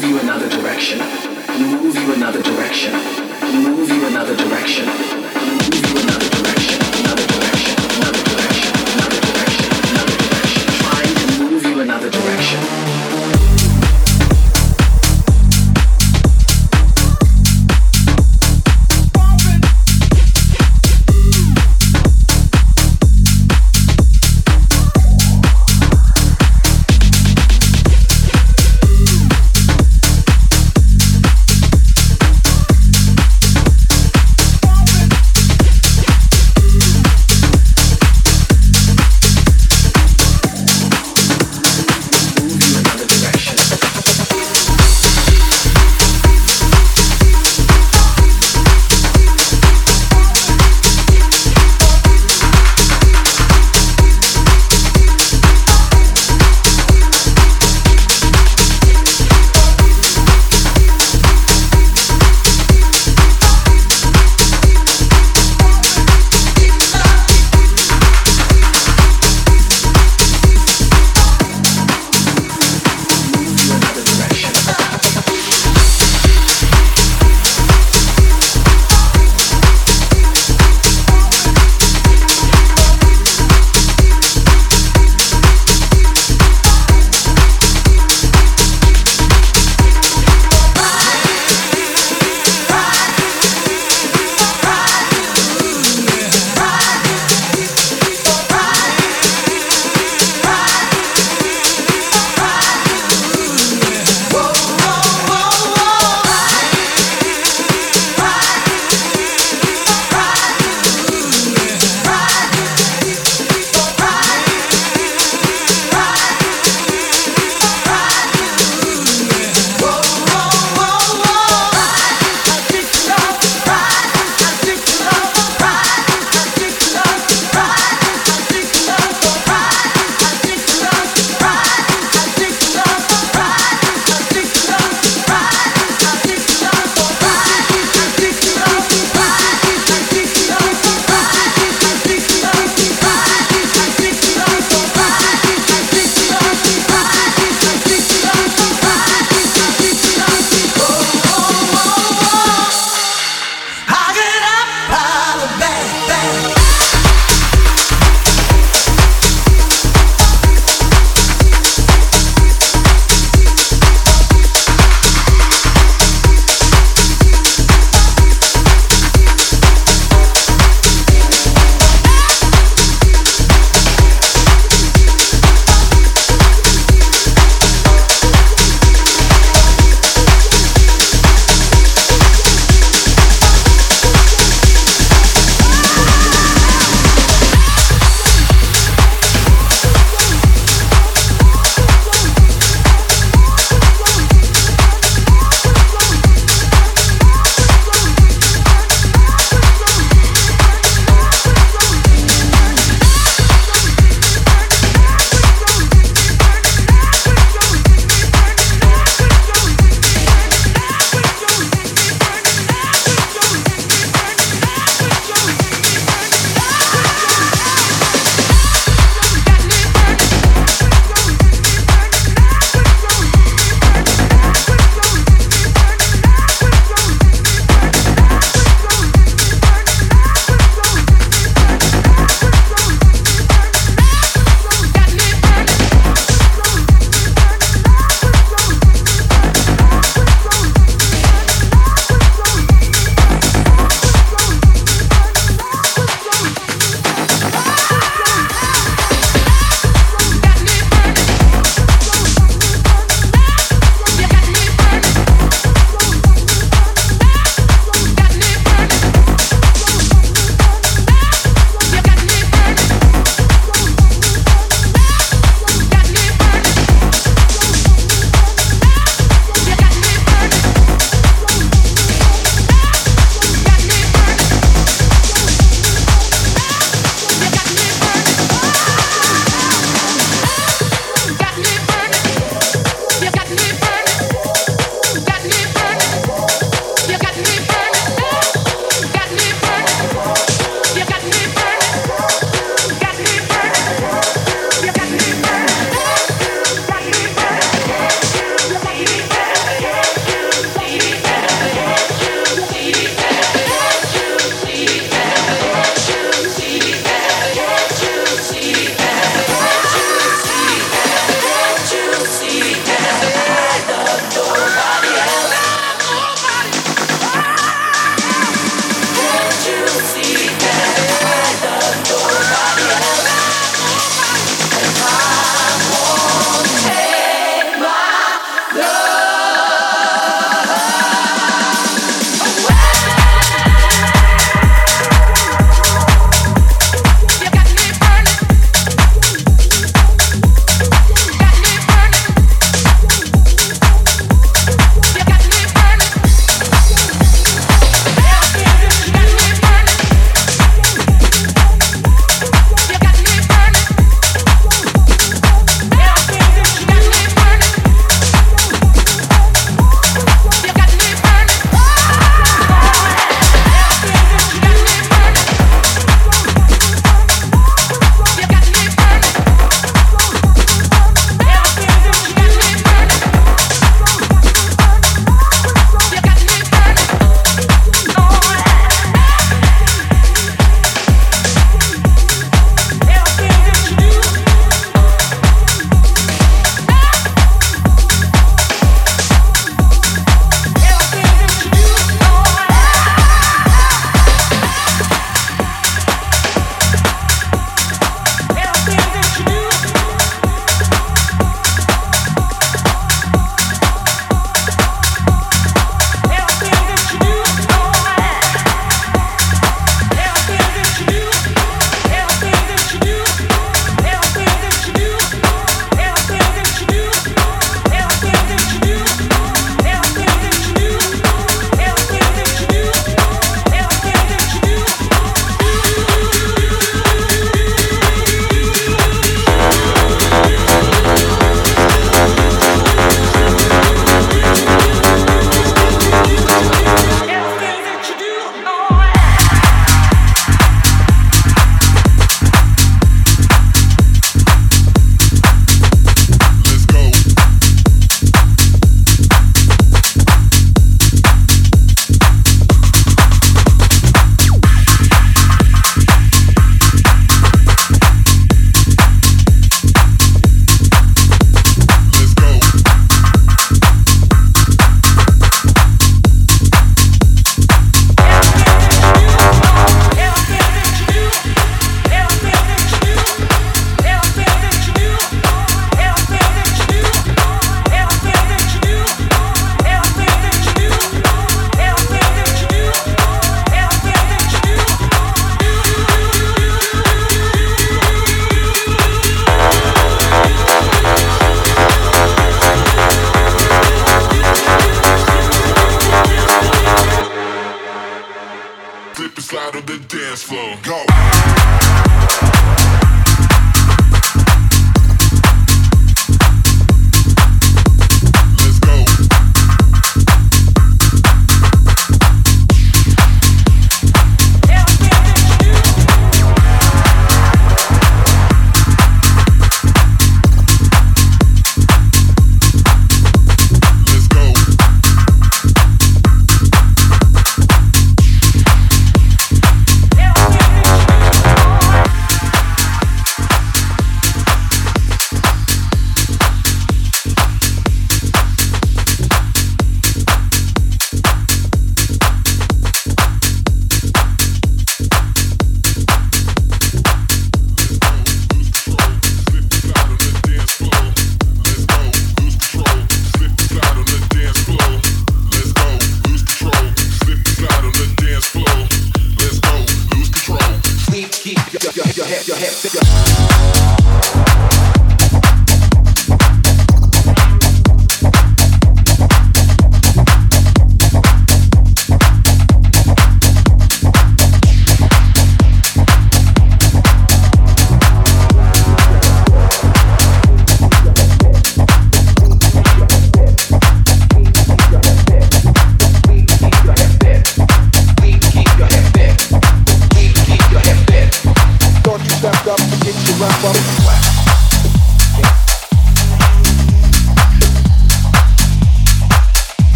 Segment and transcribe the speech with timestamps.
[0.00, 0.98] move you another direction.
[1.58, 2.92] Move you another direction.
[2.94, 4.86] Move you another direction.
[4.86, 6.80] Move you another direction.
[7.04, 7.76] Another direction.
[8.00, 8.72] Another direction.
[8.96, 9.70] Another direction.
[9.92, 10.64] Another direction.
[10.80, 12.79] Trying to move you another direction.